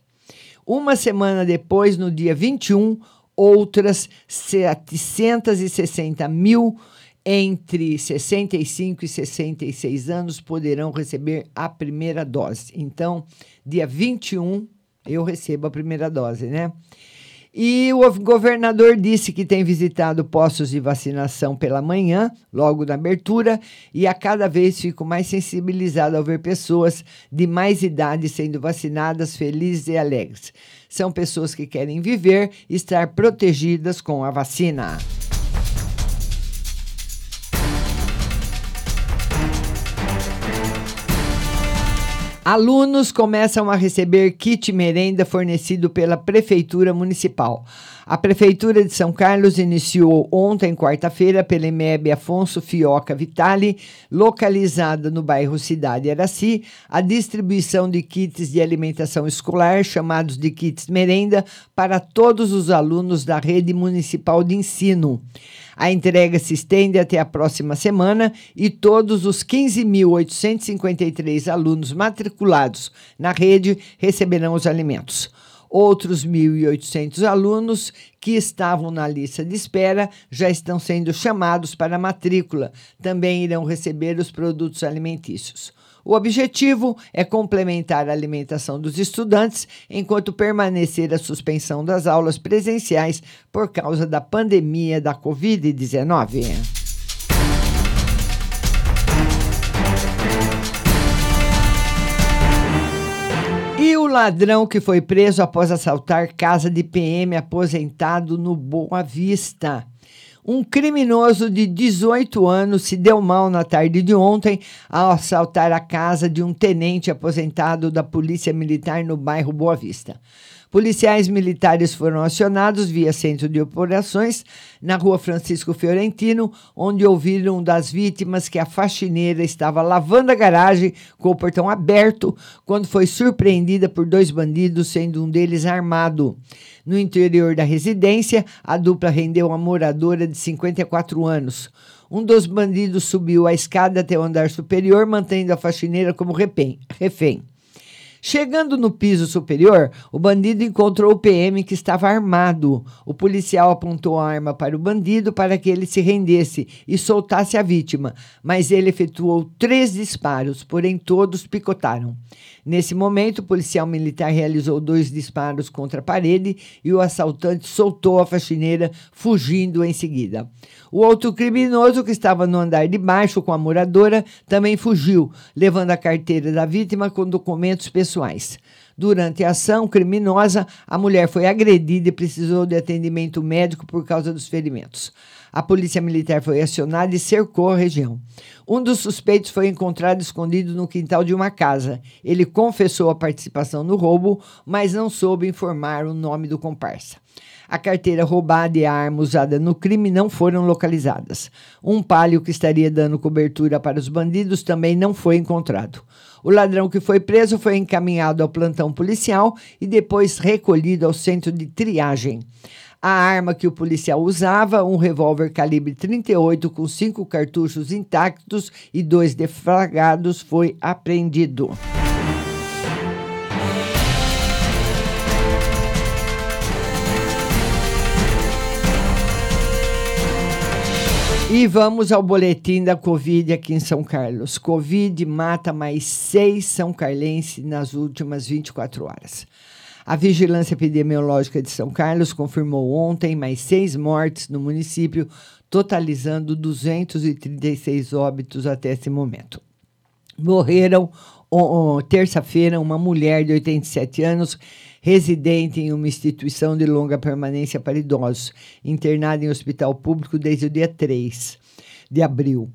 Uma 0.65 0.95
semana 0.95 1.43
depois, 1.43 1.97
no 1.97 2.11
dia 2.11 2.35
21, 2.35 2.99
outras 3.41 4.07
760 4.27 6.27
mil 6.27 6.77
entre 7.25 7.97
65 7.97 9.05
e 9.05 9.07
66 9.07 10.09
anos 10.09 10.39
poderão 10.39 10.91
receber 10.91 11.47
a 11.55 11.67
primeira 11.67 12.23
dose. 12.23 12.71
Então, 12.75 13.25
dia 13.65 13.87
21, 13.87 14.67
eu 15.07 15.23
recebo 15.23 15.67
a 15.67 15.71
primeira 15.71 16.09
dose, 16.09 16.47
né? 16.47 16.71
E 17.53 17.91
o 17.93 18.13
governador 18.21 18.95
disse 18.95 19.33
que 19.33 19.43
tem 19.43 19.61
visitado 19.61 20.23
postos 20.23 20.69
de 20.69 20.79
vacinação 20.79 21.53
pela 21.53 21.81
manhã, 21.81 22.31
logo 22.51 22.85
na 22.85 22.93
abertura, 22.93 23.59
e 23.93 24.07
a 24.07 24.13
cada 24.13 24.47
vez 24.47 24.79
fico 24.79 25.03
mais 25.03 25.27
sensibilizado 25.27 26.15
ao 26.15 26.23
ver 26.23 26.39
pessoas 26.39 27.03
de 27.29 27.45
mais 27.45 27.83
idade 27.83 28.29
sendo 28.29 28.61
vacinadas, 28.61 29.35
felizes 29.35 29.89
e 29.89 29.97
alegres. 29.97 30.53
São 30.91 31.09
pessoas 31.09 31.55
que 31.55 31.65
querem 31.65 32.01
viver 32.01 32.51
e 32.69 32.75
estar 32.75 33.07
protegidas 33.07 34.01
com 34.01 34.25
a 34.25 34.29
vacina. 34.29 34.97
Alunos 42.43 43.11
começam 43.11 43.69
a 43.69 43.75
receber 43.75 44.31
kit 44.31 44.71
merenda 44.71 45.23
fornecido 45.23 45.91
pela 45.91 46.17
Prefeitura 46.17 46.91
Municipal. 46.91 47.63
A 48.03 48.17
Prefeitura 48.17 48.83
de 48.83 48.91
São 48.91 49.13
Carlos 49.13 49.59
iniciou 49.59 50.27
ontem, 50.31 50.73
quarta-feira, 50.73 51.43
pela 51.43 51.67
EMEB 51.67 52.11
Afonso 52.11 52.59
Fioca 52.59 53.13
Vitali, 53.13 53.77
localizada 54.11 55.11
no 55.11 55.21
bairro 55.21 55.59
Cidade 55.59 56.09
Araci, 56.09 56.63
a 56.89 56.99
distribuição 56.99 57.87
de 57.87 58.01
kits 58.01 58.51
de 58.51 58.59
alimentação 58.59 59.27
escolar, 59.27 59.83
chamados 59.85 60.35
de 60.35 60.49
kits 60.49 60.87
merenda, 60.87 61.45
para 61.75 61.99
todos 61.99 62.51
os 62.51 62.71
alunos 62.71 63.23
da 63.23 63.37
rede 63.37 63.71
municipal 63.71 64.43
de 64.43 64.55
ensino. 64.55 65.21
A 65.75 65.91
entrega 65.91 66.39
se 66.39 66.53
estende 66.53 66.97
até 66.99 67.19
a 67.19 67.25
próxima 67.25 67.75
semana 67.75 68.31
e 68.55 68.69
todos 68.69 69.25
os 69.25 69.43
15.853 69.43 71.51
alunos 71.51 71.91
matriculados 71.93 72.91
na 73.17 73.31
rede 73.31 73.79
receberão 73.97 74.53
os 74.53 74.67
alimentos. 74.67 75.31
Outros 75.69 76.25
1.800 76.25 77.23
alunos 77.23 77.91
que 78.19 78.31
estavam 78.31 78.91
na 78.91 79.07
lista 79.07 79.45
de 79.45 79.55
espera 79.55 80.09
já 80.29 80.49
estão 80.49 80.77
sendo 80.77 81.13
chamados 81.13 81.73
para 81.73 81.95
a 81.95 81.99
matrícula. 81.99 82.73
Também 83.01 83.45
irão 83.45 83.63
receber 83.63 84.19
os 84.19 84.29
produtos 84.29 84.83
alimentícios. 84.83 85.71
O 86.03 86.15
objetivo 86.15 86.97
é 87.13 87.23
complementar 87.23 88.09
a 88.09 88.11
alimentação 88.11 88.79
dos 88.79 88.97
estudantes 88.97 89.67
enquanto 89.89 90.33
permanecer 90.33 91.13
a 91.13 91.17
suspensão 91.17 91.85
das 91.85 92.07
aulas 92.07 92.37
presenciais 92.37 93.21
por 93.51 93.69
causa 93.69 94.05
da 94.07 94.19
pandemia 94.19 94.99
da 94.99 95.13
Covid-19. 95.13 96.81
E 103.79 103.97
o 103.97 104.05
ladrão 104.07 104.67
que 104.67 104.79
foi 104.79 105.01
preso 105.01 105.41
após 105.41 105.71
assaltar 105.71 106.35
casa 106.35 106.69
de 106.69 106.83
PM 106.83 107.35
aposentado 107.35 108.37
no 108.37 108.55
Boa 108.55 109.01
Vista. 109.01 109.90
Um 110.43 110.63
criminoso 110.63 111.49
de 111.49 111.67
18 111.67 112.47
anos 112.47 112.81
se 112.83 112.97
deu 112.97 113.21
mal 113.21 113.49
na 113.49 113.63
tarde 113.63 114.01
de 114.01 114.15
ontem 114.15 114.59
ao 114.89 115.11
assaltar 115.11 115.71
a 115.71 115.79
casa 115.79 116.27
de 116.27 116.41
um 116.41 116.51
tenente 116.51 117.11
aposentado 117.11 117.91
da 117.91 118.03
Polícia 118.03 118.51
Militar 118.51 119.03
no 119.03 119.15
bairro 119.15 119.53
Boa 119.53 119.75
Vista. 119.75 120.19
Policiais 120.71 121.27
militares 121.27 121.93
foram 121.93 122.21
acionados 122.21 122.89
via 122.89 123.11
centro 123.11 123.49
de 123.49 123.59
operações 123.59 124.45
na 124.81 124.95
rua 124.95 125.19
Francisco 125.19 125.73
Fiorentino, 125.73 126.49
onde 126.73 127.05
ouviram 127.05 127.61
das 127.61 127.91
vítimas 127.91 128.47
que 128.47 128.57
a 128.57 128.65
faxineira 128.65 129.43
estava 129.43 129.81
lavando 129.81 130.31
a 130.31 130.35
garagem 130.35 130.93
com 131.17 131.29
o 131.29 131.35
portão 131.35 131.69
aberto 131.69 132.33
quando 132.65 132.87
foi 132.87 133.05
surpreendida 133.05 133.89
por 133.89 134.05
dois 134.05 134.31
bandidos, 134.31 134.87
sendo 134.87 135.25
um 135.25 135.29
deles 135.29 135.65
armado. 135.65 136.37
No 136.85 136.97
interior 136.97 137.53
da 137.53 137.65
residência, 137.65 138.45
a 138.63 138.77
dupla 138.77 139.09
rendeu 139.09 139.47
uma 139.47 139.57
moradora 139.57 140.25
de 140.25 140.37
54 140.37 141.25
anos. 141.25 141.69
Um 142.09 142.23
dos 142.23 142.45
bandidos 142.45 143.03
subiu 143.03 143.45
a 143.45 143.53
escada 143.53 143.99
até 143.99 144.17
o 144.17 144.23
andar 144.23 144.49
superior, 144.49 145.05
mantendo 145.05 145.51
a 145.51 145.57
faxineira 145.57 146.13
como 146.13 146.31
refém. 146.31 146.79
Chegando 148.23 148.77
no 148.77 148.91
piso 148.91 149.25
superior, 149.25 149.89
o 150.11 150.19
bandido 150.19 150.63
encontrou 150.63 151.11
o 151.11 151.17
PM 151.17 151.63
que 151.63 151.73
estava 151.73 152.07
armado. 152.07 152.85
O 153.03 153.15
policial 153.15 153.71
apontou 153.71 154.19
a 154.19 154.29
arma 154.29 154.53
para 154.53 154.75
o 154.75 154.79
bandido 154.79 155.33
para 155.33 155.57
que 155.57 155.71
ele 155.71 155.87
se 155.87 156.01
rendesse 156.01 156.67
e 156.87 156.99
soltasse 156.99 157.57
a 157.57 157.63
vítima, 157.63 158.13
mas 158.43 158.69
ele 158.69 158.89
efetuou 158.89 159.49
três 159.57 159.93
disparos, 159.93 160.63
porém 160.63 160.99
todos 160.99 161.47
picotaram. 161.47 162.15
Nesse 162.63 162.93
momento, 162.93 163.39
o 163.39 163.43
policial 163.43 163.87
militar 163.87 164.31
realizou 164.31 164.79
dois 164.79 165.11
disparos 165.11 165.67
contra 165.67 165.99
a 165.99 166.03
parede 166.03 166.55
e 166.83 166.93
o 166.93 167.01
assaltante 167.01 167.67
soltou 167.67 168.19
a 168.19 168.25
faxineira, 168.27 168.91
fugindo 169.11 169.83
em 169.83 169.93
seguida. 169.93 170.47
O 170.91 170.99
outro 170.99 171.33
criminoso, 171.33 172.03
que 172.03 172.11
estava 172.11 172.45
no 172.45 172.59
andar 172.59 172.87
de 172.87 172.99
baixo 172.99 173.41
com 173.41 173.51
a 173.51 173.57
moradora, 173.57 174.23
também 174.47 174.77
fugiu, 174.77 175.31
levando 175.55 175.89
a 175.89 175.97
carteira 175.97 176.51
da 176.51 176.67
vítima 176.67 177.09
com 177.09 177.27
documentos 177.27 177.89
pessoais. 177.89 178.10
Durante 178.97 179.43
a 179.43 179.49
ação 179.51 179.87
criminosa, 179.87 180.67
a 180.85 180.97
mulher 180.97 181.27
foi 181.27 181.45
agredida 181.45 182.09
e 182.09 182.11
precisou 182.11 182.65
de 182.65 182.75
atendimento 182.75 183.41
médico 183.41 183.85
por 183.85 184.05
causa 184.05 184.33
dos 184.33 184.47
ferimentos. 184.47 185.11
A 185.51 185.61
polícia 185.61 186.01
militar 186.01 186.41
foi 186.41 186.61
acionada 186.61 187.15
e 187.15 187.19
cercou 187.19 187.69
a 187.69 187.75
região. 187.75 188.19
Um 188.67 188.81
dos 188.81 188.99
suspeitos 188.99 189.51
foi 189.51 189.67
encontrado 189.67 190.21
escondido 190.21 190.73
no 190.73 190.87
quintal 190.87 191.23
de 191.23 191.33
uma 191.33 191.49
casa. 191.49 191.99
Ele 192.23 192.45
confessou 192.45 193.09
a 193.09 193.15
participação 193.15 193.83
no 193.83 193.95
roubo, 193.95 194.41
mas 194.65 194.93
não 194.93 195.09
soube 195.09 195.47
informar 195.47 196.05
o 196.05 196.13
nome 196.13 196.47
do 196.47 196.57
comparsa. 196.57 197.17
A 197.67 197.77
carteira 197.77 198.25
roubada 198.25 198.77
e 198.77 198.85
a 198.85 198.93
arma 198.93 199.21
usada 199.21 199.57
no 199.57 199.73
crime 199.73 200.11
não 200.11 200.29
foram 200.29 200.65
localizadas. 200.65 201.49
Um 201.81 202.03
palio 202.03 202.41
que 202.41 202.51
estaria 202.51 202.91
dando 202.91 203.17
cobertura 203.17 203.79
para 203.79 203.97
os 203.97 204.09
bandidos 204.09 204.61
também 204.61 204.95
não 204.95 205.13
foi 205.13 205.37
encontrado. 205.37 206.01
O 206.43 206.49
ladrão 206.49 206.89
que 206.89 206.99
foi 206.99 207.19
preso 207.19 207.59
foi 207.59 207.77
encaminhado 207.77 208.41
ao 208.41 208.49
plantão 208.49 208.91
policial 208.91 209.55
e 209.79 209.87
depois 209.87 210.37
recolhido 210.37 211.05
ao 211.05 211.13
centro 211.13 211.51
de 211.51 211.65
triagem. 211.65 212.39
A 213.01 213.09
arma 213.09 213.55
que 213.55 213.65
o 213.67 213.71
policial 213.71 214.21
usava, 214.21 214.83
um 214.83 214.95
revólver 214.95 215.49
calibre 215.51 215.95
38 215.95 216.69
com 216.69 216.87
cinco 216.87 217.25
cartuchos 217.25 217.91
intactos 217.91 218.71
e 218.93 219.01
dois 219.01 219.33
defragados, 219.33 220.39
foi 220.39 220.77
apreendido. 220.79 221.71
E 231.53 231.67
vamos 231.67 232.13
ao 232.13 232.23
boletim 232.23 232.81
da 232.81 232.95
Covid 232.95 233.51
aqui 233.51 233.73
em 233.73 233.79
São 233.81 234.05
Carlos. 234.05 234.57
Covid 234.57 235.25
mata 235.25 235.73
mais 235.73 236.05
seis 236.05 236.65
São 236.65 236.93
Carlenses 236.93 237.61
nas 237.65 237.93
últimas 237.93 238.47
24 238.47 239.03
horas. 239.03 239.45
A 240.05 240.15
Vigilância 240.15 240.73
Epidemiológica 240.75 241.61
de 241.61 241.69
São 241.69 241.89
Carlos 241.89 242.31
confirmou 242.31 242.93
ontem 242.93 243.35
mais 243.35 243.59
seis 243.59 243.97
mortes 243.97 244.47
no 244.47 244.61
município, 244.61 245.27
totalizando 245.69 246.55
236 246.55 248.13
óbitos 248.13 248.65
até 248.65 248.93
esse 248.93 249.09
momento. 249.09 249.61
Morreram 250.39 251.11
terça-feira 252.07 252.79
uma 252.79 252.97
mulher 252.97 253.43
de 253.43 253.51
87 253.51 254.23
anos 254.23 254.57
residente 255.01 255.81
em 255.81 255.91
uma 255.91 256.07
instituição 256.07 256.77
de 256.77 256.85
longa 256.85 257.17
permanência 257.17 257.79
para 257.79 257.97
idosos, 257.97 258.53
internada 258.85 259.43
em 259.43 259.49
hospital 259.49 259.95
público 259.95 260.37
desde 260.37 260.67
o 260.67 260.69
dia 260.69 260.87
3 260.87 261.57
de 262.09 262.21
abril. 262.21 262.71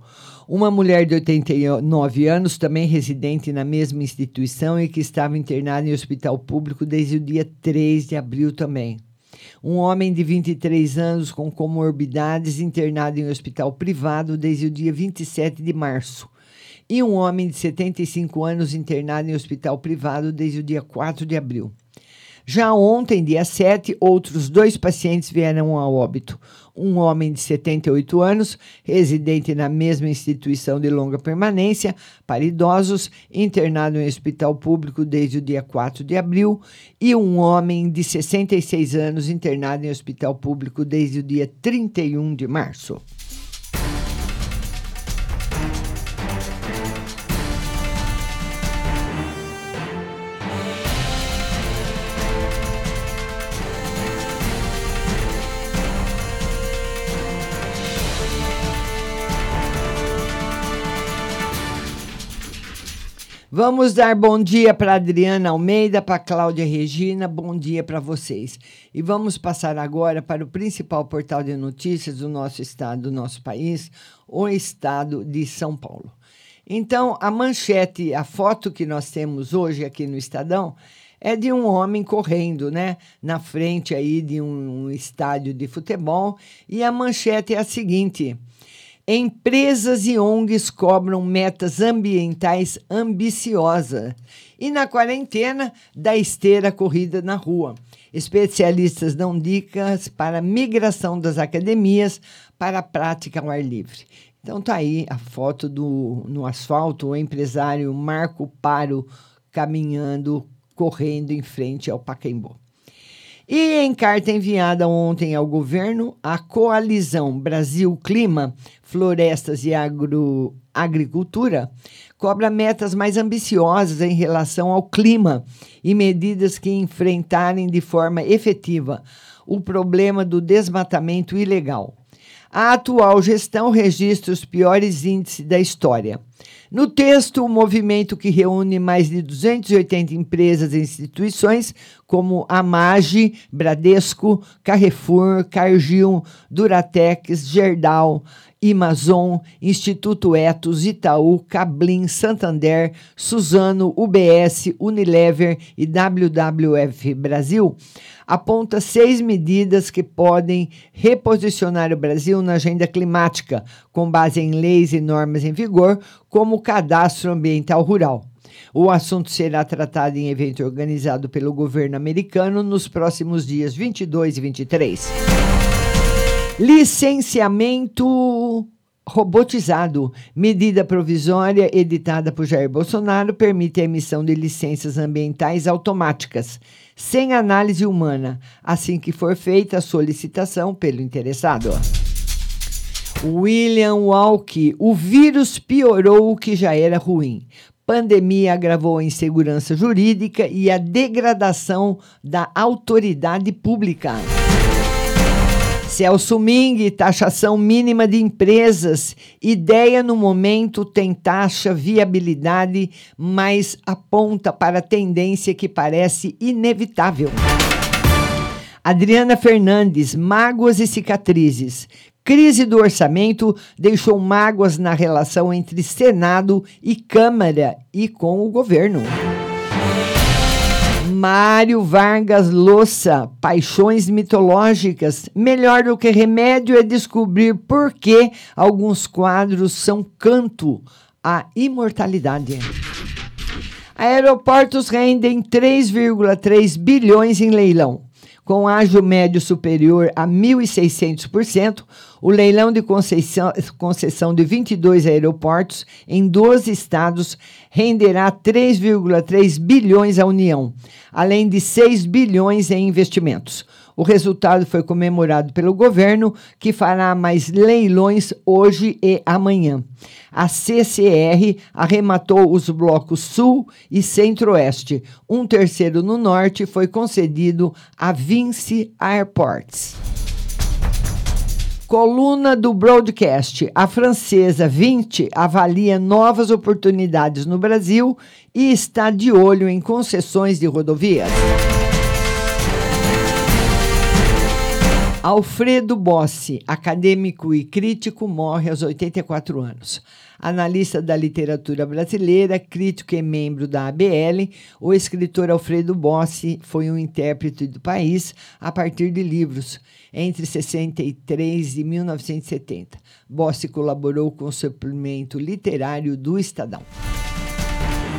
Uma 0.49 0.71
mulher 0.71 1.07
de 1.07 1.15
89 1.15 2.27
anos, 2.27 2.59
também 2.59 2.87
residente 2.87 3.53
na 3.53 3.65
mesma 3.65 4.03
instituição 4.03 4.81
e 4.81 4.89
que 4.89 5.01
estava 5.01 5.39
internada 5.39 5.89
em 5.89 5.93
hospital 5.93 6.37
público 6.39 6.85
desde 6.85 7.17
o 7.17 7.21
dia 7.21 7.49
3 7.63 8.07
de 8.09 8.17
abril 8.17 8.53
também. 8.53 8.97
Um 9.63 9.77
homem 9.77 10.13
de 10.13 10.25
23 10.25 10.99
anos 10.99 11.31
com 11.31 11.51
comorbidades 11.51 12.59
internado 12.59 13.21
em 13.21 13.29
hospital 13.29 13.73
privado 13.73 14.37
desde 14.37 14.67
o 14.67 14.71
dia 14.71 14.93
27 14.93 15.63
de 15.63 15.73
março. 15.73 16.29
E 16.89 17.03
um 17.03 17.15
homem 17.15 17.49
de 17.49 17.57
75 17.57 18.45
anos 18.45 18.75
internado 18.75 19.29
em 19.29 19.35
hospital 19.35 19.79
privado 19.79 20.33
desde 20.33 20.61
o 20.61 20.63
dia 20.63 20.83
4 20.83 21.27
de 21.27 21.37
abril. 21.37 21.73
Já 22.49 22.73
ontem, 22.73 23.25
dia 23.25 23.45
7, 23.45 23.97
outros 23.99 24.49
dois 24.49 24.77
pacientes 24.77 25.33
vieram 25.33 25.77
a 25.77 25.89
óbito. 25.89 26.39
Um 26.77 26.97
homem 26.97 27.33
de 27.33 27.41
78 27.41 28.21
anos, 28.21 28.57
residente 28.85 29.53
na 29.53 29.69
mesma 29.69 30.09
instituição 30.09 30.79
de 30.79 30.89
longa 30.89 31.19
permanência 31.19 31.93
para 32.25 32.45
idosos, 32.45 33.11
internado 33.35 33.99
em 33.99 34.07
hospital 34.07 34.55
público 34.55 35.05
desde 35.05 35.39
o 35.39 35.43
dia 35.43 35.61
4 35.61 36.05
de 36.05 36.17
abril, 36.17 36.61
e 37.01 37.17
um 37.17 37.37
homem 37.39 37.91
de 37.91 38.05
66 38.05 38.95
anos, 38.95 39.29
internado 39.29 39.85
em 39.85 39.91
hospital 39.91 40.33
público 40.37 40.85
desde 40.85 41.19
o 41.19 41.23
dia 41.25 41.51
31 41.61 42.37
de 42.37 42.47
março. 42.47 43.03
Vamos 63.59 63.95
dar 63.95 64.15
bom 64.15 64.39
dia 64.39 64.75
para 64.75 64.97
Adriana 64.97 65.49
Almeida, 65.49 66.03
para 66.03 66.19
Cláudia 66.19 66.67
Regina, 66.67 67.27
bom 67.27 67.57
dia 67.57 67.83
para 67.83 67.99
vocês. 67.99 68.59
E 68.93 69.01
vamos 69.01 69.39
passar 69.39 69.79
agora 69.79 70.21
para 70.21 70.45
o 70.45 70.47
principal 70.47 71.07
portal 71.07 71.43
de 71.43 71.57
notícias 71.57 72.19
do 72.19 72.29
nosso 72.29 72.61
estado, 72.61 73.05
do 73.05 73.11
nosso 73.11 73.43
país, 73.43 73.91
o 74.29 74.47
estado 74.47 75.25
de 75.25 75.47
São 75.47 75.75
Paulo. 75.75 76.13
Então, 76.69 77.17
a 77.19 77.31
manchete, 77.31 78.13
a 78.13 78.25
foto 78.25 78.71
que 78.71 78.85
nós 78.85 79.11
temos 79.11 79.55
hoje 79.55 79.87
aqui 79.87 80.07
no 80.07 80.19
Estadão 80.19 80.77
é 81.19 81.35
de 81.35 81.51
um 81.51 81.65
homem 81.65 82.05
correndo, 82.05 82.71
né, 82.71 82.99
na 83.23 83.41
frente 83.41 83.95
aí 83.95 84.21
de 84.21 84.39
um, 84.39 84.85
um 84.85 84.91
estádio 84.91 85.55
de 85.55 85.67
futebol, 85.67 86.37
e 86.69 86.85
a 86.85 86.93
manchete 86.93 87.55
é 87.55 87.59
a 87.59 87.65
seguinte: 87.65 88.37
Empresas 89.09 90.05
e 90.05 90.19
ONGs 90.19 90.69
cobram 90.69 91.23
metas 91.23 91.81
ambientais 91.81 92.77
ambiciosas. 92.91 94.13
E 94.59 94.69
na 94.69 94.89
quarentena, 94.89 95.73
da 95.95 96.17
esteira 96.17 96.73
corrida 96.73 97.23
na 97.23 97.37
rua. 97.37 97.77
Especialistas 98.13 99.15
dão 99.15 99.39
dicas 99.39 100.09
para 100.09 100.43
migração 100.43 101.21
das 101.21 101.39
academias 101.39 102.21
para 102.59 102.81
a 102.81 102.83
prática 102.83 103.39
ao 103.39 103.49
ar 103.49 103.63
livre. 103.63 104.07
Então 104.43 104.61
tá 104.61 104.75
aí 104.75 105.07
a 105.09 105.19
foto 105.19 105.69
do 105.69 106.25
no 106.27 106.45
asfalto, 106.45 107.09
o 107.09 107.17
empresário 107.17 107.95
Marco 107.95 108.51
Paro 108.61 109.07
caminhando, 109.53 110.45
correndo 110.75 111.31
em 111.31 111.43
frente 111.43 111.93
ao 111.93 111.99
Pacaembu. 112.01 112.57
E 113.49 113.77
em 113.85 113.95
carta 113.95 114.33
enviada 114.33 114.89
ontem 114.89 115.33
ao 115.33 115.47
governo, 115.47 116.17
a 116.21 116.37
coalizão 116.37 117.39
Brasil 117.39 117.97
Clima, 117.97 118.53
Florestas 118.83 119.65
e 119.65 119.73
Agro, 119.73 120.53
Agricultura 120.75 121.71
cobra 122.19 122.51
metas 122.51 122.93
mais 122.93 123.17
ambiciosas 123.17 124.01
em 124.01 124.15
relação 124.15 124.73
ao 124.73 124.83
clima 124.83 125.45
e 125.83 125.95
medidas 125.95 126.59
que 126.59 126.71
enfrentarem 126.71 127.69
de 127.69 127.81
forma 127.81 128.21
efetiva 128.21 129.01
o 129.47 129.61
problema 129.61 130.25
do 130.25 130.41
desmatamento 130.41 131.37
ilegal. 131.37 131.95
A 132.51 132.73
atual 132.73 133.23
gestão 133.23 133.71
registra 133.71 134.33
os 134.33 134.45
piores 134.45 135.05
índices 135.05 135.47
da 135.47 135.61
história. 135.61 136.21
No 136.71 136.89
texto, 136.89 137.45
o 137.45 137.49
movimento 137.49 138.17
que 138.17 138.31
reúne 138.31 138.79
mais 138.79 139.09
de 139.09 139.23
280 139.23 140.15
empresas 140.15 140.75
e 140.75 140.81
instituições, 140.81 141.75
como 142.07 142.45
a 142.49 142.63
Mage, 142.63 143.35
Bradesco, 143.53 144.43
Carrefour, 144.65 145.45
Cargill, 145.45 146.25
Duratex, 146.51 147.47
Gerdau, 147.47 148.25
Amazon, 148.73 149.39
Instituto 149.61 150.35
Etos, 150.35 150.85
Itaú, 150.85 151.45
Cablin, 151.49 152.09
Santander, 152.09 152.93
Suzano, 153.15 153.93
UBS, 153.97 154.75
Unilever 154.79 155.59
e 155.77 155.87
WWF 155.87 157.15
Brasil, 157.15 157.77
aponta 158.27 158.81
seis 158.81 159.21
medidas 159.21 159.91
que 159.91 160.03
podem 160.03 160.69
reposicionar 160.93 161.93
o 161.93 161.97
Brasil 161.97 162.43
na 162.43 162.55
agenda 162.55 162.87
climática, 162.87 163.65
com 163.93 164.11
base 164.11 164.41
em 164.41 164.51
leis 164.51 164.93
e 164.93 165.01
normas 165.01 165.45
em 165.45 165.53
vigor, 165.53 165.99
como 166.29 166.57
o 166.57 166.61
cadastro 166.61 167.33
ambiental 167.33 167.83
rural. 167.83 168.25
O 168.75 168.91
assunto 168.91 169.31
será 169.31 169.65
tratado 169.65 170.19
em 170.19 170.29
evento 170.29 170.65
organizado 170.65 171.29
pelo 171.29 171.53
governo 171.53 171.97
americano 171.97 172.63
nos 172.63 172.89
próximos 172.89 173.47
dias 173.47 173.75
22 173.75 174.39
e 174.39 174.41
23. 174.41 175.36
Licenciamento 176.59 178.67
robotizado. 179.07 180.11
Medida 180.35 180.85
provisória 180.85 181.71
editada 181.71 182.33
por 182.33 182.47
Jair 182.47 182.71
Bolsonaro 182.71 183.35
permite 183.35 183.83
a 183.83 183.85
emissão 183.85 184.25
de 184.25 184.35
licenças 184.35 184.97
ambientais 184.97 185.67
automáticas, 185.67 186.59
sem 186.97 187.35
análise 187.35 187.85
humana, 187.85 188.41
assim 188.65 188.99
que 188.99 189.13
for 189.13 189.37
feita 189.37 189.77
a 189.77 189.83
solicitação 189.83 190.75
pelo 190.75 191.03
interessado. 191.03 191.69
William 193.23 193.97
Walke, 193.97 194.75
o 194.79 194.95
vírus 194.95 195.59
piorou 195.59 196.33
o 196.33 196.37
que 196.37 196.57
já 196.57 196.75
era 196.75 196.97
ruim. 196.97 197.47
Pandemia 197.85 198.55
agravou 198.55 198.97
a 198.97 199.05
insegurança 199.05 199.77
jurídica 199.77 200.49
e 200.49 200.71
a 200.71 200.79
degradação 200.79 201.99
da 202.25 202.51
autoridade 202.55 203.53
pública. 203.53 204.15
Celso 205.97 206.39
Ming, 206.39 206.91
taxação 206.91 207.57
mínima 207.57 208.07
de 208.07 208.21
empresas. 208.21 209.17
Ideia 209.41 210.03
no 210.03 210.15
momento 210.15 210.85
tem 210.85 211.15
taxa 211.15 211.73
viabilidade, 211.73 212.91
mas 213.17 213.79
aponta 213.87 214.53
para 214.53 214.83
tendência 214.83 215.55
que 215.55 215.67
parece 215.67 216.37
inevitável. 216.39 217.31
Adriana 218.85 219.39
Fernandes, 219.39 220.15
mágoas 220.15 220.81
e 220.81 220.87
cicatrizes. 220.87 221.89
Crise 222.23 222.67
do 222.67 222.77
orçamento 222.77 223.57
deixou 223.79 224.19
mágoas 224.19 224.77
na 224.77 224.93
relação 224.93 225.51
entre 225.51 225.83
Senado 225.83 226.63
e 226.83 226.95
Câmara 226.95 227.75
e 227.91 228.07
com 228.07 228.45
o 228.45 228.51
governo. 228.51 229.01
Mário 231.17 231.83
Vargas 231.83 232.51
Llosa, 232.51 233.31
Paixões 233.41 234.07
Mitológicas. 234.11 235.31
Melhor 235.35 235.85
do 235.85 235.97
que 235.97 236.11
remédio 236.11 236.77
é 236.77 236.83
descobrir 236.83 237.55
por 237.55 237.95
que 237.95 238.31
alguns 238.55 239.07
quadros 239.07 239.73
são 239.73 240.05
canto 240.19 240.83
à 241.25 241.47
imortalidade. 241.57 242.59
Aeroportos 243.97 244.91
rendem 244.91 245.43
3,3 245.43 246.77
bilhões 246.79 247.41
em 247.41 247.49
leilão. 247.49 248.06
Com 248.47 248.69
ágio 248.69 249.03
médio 249.03 249.41
superior 249.41 250.09
a 250.15 250.25
1.600%, 250.25 251.83
o 252.23 252.31
leilão 252.31 252.71
de 252.71 252.81
concessão, 252.81 253.53
concessão 253.77 254.33
de 254.33 254.45
22 254.45 255.05
aeroportos 255.05 255.85
em 256.07 256.29
12 256.29 256.71
estados 256.71 257.37
renderá 257.69 258.31
3,3 258.31 259.59
bilhões 259.59 260.21
à 260.21 260.25
União, 260.25 260.73
além 261.13 261.49
de 261.49 261.61
6 261.61 262.07
bilhões 262.07 262.71
em 262.71 262.87
investimentos. 262.87 263.67
O 263.97 264.03
resultado 264.03 264.67
foi 264.67 264.83
comemorado 264.83 265.55
pelo 265.55 265.73
governo, 265.73 266.35
que 266.59 266.71
fará 266.71 267.15
mais 267.15 267.49
leilões 267.49 268.33
hoje 268.45 268.99
e 269.03 269.23
amanhã. 269.25 269.83
A 270.31 270.49
CCR 270.49 271.57
arrematou 271.73 272.53
os 272.53 272.69
blocos 272.69 273.21
Sul 273.21 273.67
e 273.91 274.03
Centro-Oeste. 274.03 275.03
Um 275.27 275.47
terceiro 275.47 276.03
no 276.03 276.19
Norte 276.19 276.67
foi 276.67 276.87
concedido 276.87 277.75
a 277.97 278.13
Vinci 278.13 278.93
Airports. 279.01 279.97
Coluna 281.87 282.55
do 282.55 282.75
broadcast. 282.75 283.71
A 283.75 283.87
francesa 283.87 284.69
20 284.69 285.31
avalia 285.33 285.99
novas 285.99 286.51
oportunidades 286.51 287.47
no 287.47 287.57
Brasil 287.57 288.19
e 288.55 288.73
está 288.73 289.09
de 289.09 289.33
olho 289.33 289.69
em 289.69 289.81
concessões 289.81 290.59
de 290.59 290.67
rodovias. 290.67 291.31
Alfredo 295.29 295.97
Bossi, 295.97 296.61
acadêmico 296.69 297.53
e 297.53 297.65
crítico, 297.65 298.29
morre 298.29 298.71
aos 298.71 298.83
84 298.83 299.61
anos. 299.61 300.01
Analista 300.39 301.03
da 301.03 301.17
literatura 301.17 301.85
brasileira, 301.85 302.61
crítico 302.61 303.13
e 303.13 303.21
membro 303.21 303.67
da 303.67 303.89
ABL, 303.89 304.49
o 304.81 304.95
escritor 304.95 305.51
Alfredo 305.51 305.97
Bossi 305.97 306.61
foi 306.63 306.93
um 306.93 306.97
intérprete 306.97 307.67
do 307.67 307.81
país 307.81 308.37
a 308.61 308.71
partir 308.71 309.11
de 309.11 309.25
livros 309.25 309.81
entre 310.13 310.47
63 310.47 311.77
e 311.77 311.83
1970. 311.83 312.97
Bossi 313.29 313.67
colaborou 313.67 314.31
com 314.31 314.45
o 314.45 314.53
suplemento 314.53 315.41
literário 315.41 316.17
do 316.17 316.39
Estadão. 316.39 316.83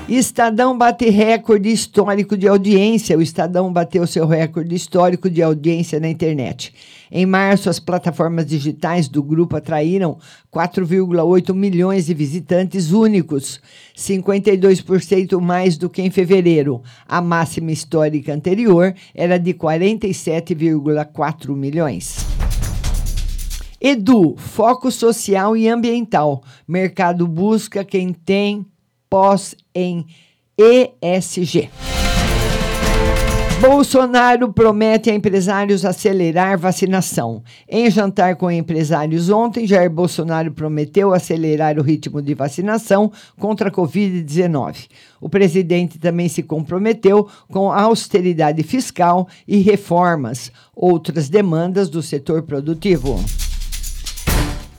Estadão 0.09 0.77
bate 0.77 1.09
recorde 1.09 1.69
histórico 1.69 2.37
de 2.37 2.47
audiência. 2.47 3.17
O 3.17 3.21
Estadão 3.21 3.73
bateu 3.73 4.07
seu 4.07 4.25
recorde 4.25 4.73
histórico 4.73 5.29
de 5.29 5.43
audiência 5.43 5.99
na 5.99 6.07
internet. 6.07 6.73
Em 7.11 7.25
março, 7.25 7.69
as 7.69 7.77
plataformas 7.77 8.45
digitais 8.45 9.09
do 9.09 9.21
grupo 9.21 9.57
atraíram 9.57 10.17
4,8 10.49 11.53
milhões 11.53 12.05
de 12.05 12.13
visitantes 12.13 12.93
únicos, 12.93 13.59
52% 13.97 15.41
mais 15.41 15.77
do 15.77 15.89
que 15.89 16.01
em 16.01 16.09
fevereiro. 16.09 16.81
A 17.05 17.19
máxima 17.19 17.73
histórica 17.73 18.33
anterior 18.33 18.95
era 19.13 19.37
de 19.37 19.53
47,4 19.53 21.53
milhões. 21.53 22.25
Edu, 23.81 24.37
foco 24.37 24.89
social 24.89 25.57
e 25.57 25.67
ambiental. 25.67 26.41
Mercado 26.65 27.27
busca 27.27 27.83
quem 27.83 28.13
tem 28.13 28.65
pós 29.09 29.55
em 29.77 30.07
ESG. 30.57 31.69
Bolsonaro 33.61 34.51
promete 34.53 35.09
a 35.09 35.15
empresários 35.15 35.85
acelerar 35.85 36.59
vacinação. 36.59 37.43
Em 37.67 37.89
jantar 37.89 38.35
com 38.35 38.51
empresários 38.51 39.29
ontem, 39.29 39.67
Jair 39.67 39.89
Bolsonaro 39.89 40.51
prometeu 40.51 41.13
acelerar 41.13 41.77
o 41.79 41.83
ritmo 41.83 42.21
de 42.21 42.33
vacinação 42.33 43.11
contra 43.39 43.69
a 43.69 43.71
Covid-19. 43.71 44.87
O 45.21 45.29
presidente 45.29 45.99
também 45.99 46.27
se 46.27 46.43
comprometeu 46.43 47.27
com 47.51 47.71
austeridade 47.71 48.61
fiscal 48.63 49.27
e 49.47 49.57
reformas, 49.57 50.51
outras 50.75 51.29
demandas 51.29 51.89
do 51.89 52.01
setor 52.01 52.43
produtivo. 52.43 53.19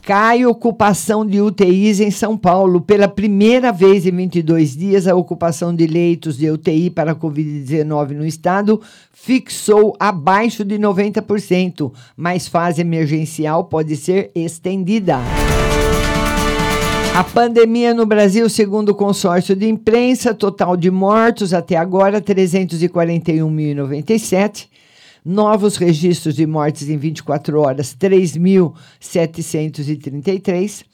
Cai 0.09 0.47
ocupação 0.47 1.27
de 1.27 1.39
UTIs 1.39 2.01
em 2.01 2.11
São 2.11 2.35
Paulo. 2.35 2.81
Pela 2.81 3.07
primeira 3.07 3.71
vez 3.71 4.07
em 4.07 4.11
22 4.11 4.75
dias, 4.75 5.07
a 5.07 5.15
ocupação 5.15 5.77
de 5.77 5.87
leitos 5.87 6.39
de 6.39 6.51
UTI 6.51 6.89
para 6.89 7.13
a 7.13 7.15
Covid-19 7.15 8.13
no 8.13 8.25
estado 8.25 8.81
fixou 9.13 9.95
abaixo 10.01 10.65
de 10.65 10.79
90%, 10.79 11.93
mas 12.17 12.49
fase 12.49 12.81
emergencial 12.81 13.65
pode 13.65 13.97
ser 13.97 14.31
estendida. 14.35 15.19
A 17.15 17.23
pandemia 17.23 17.93
no 17.93 18.07
Brasil, 18.07 18.49
segundo 18.49 18.89
o 18.89 18.95
consórcio 18.95 19.55
de 19.55 19.69
imprensa, 19.69 20.33
total 20.33 20.75
de 20.75 20.91
mortos 20.91 21.53
até 21.53 21.77
agora 21.77 22.19
341.097 22.19 24.69
novos 25.25 25.77
registros 25.77 26.35
de 26.35 26.45
mortes 26.47 26.89
em 26.89 26.97
24 26.97 27.61
horas, 27.61 27.97
3.733. 27.99 30.85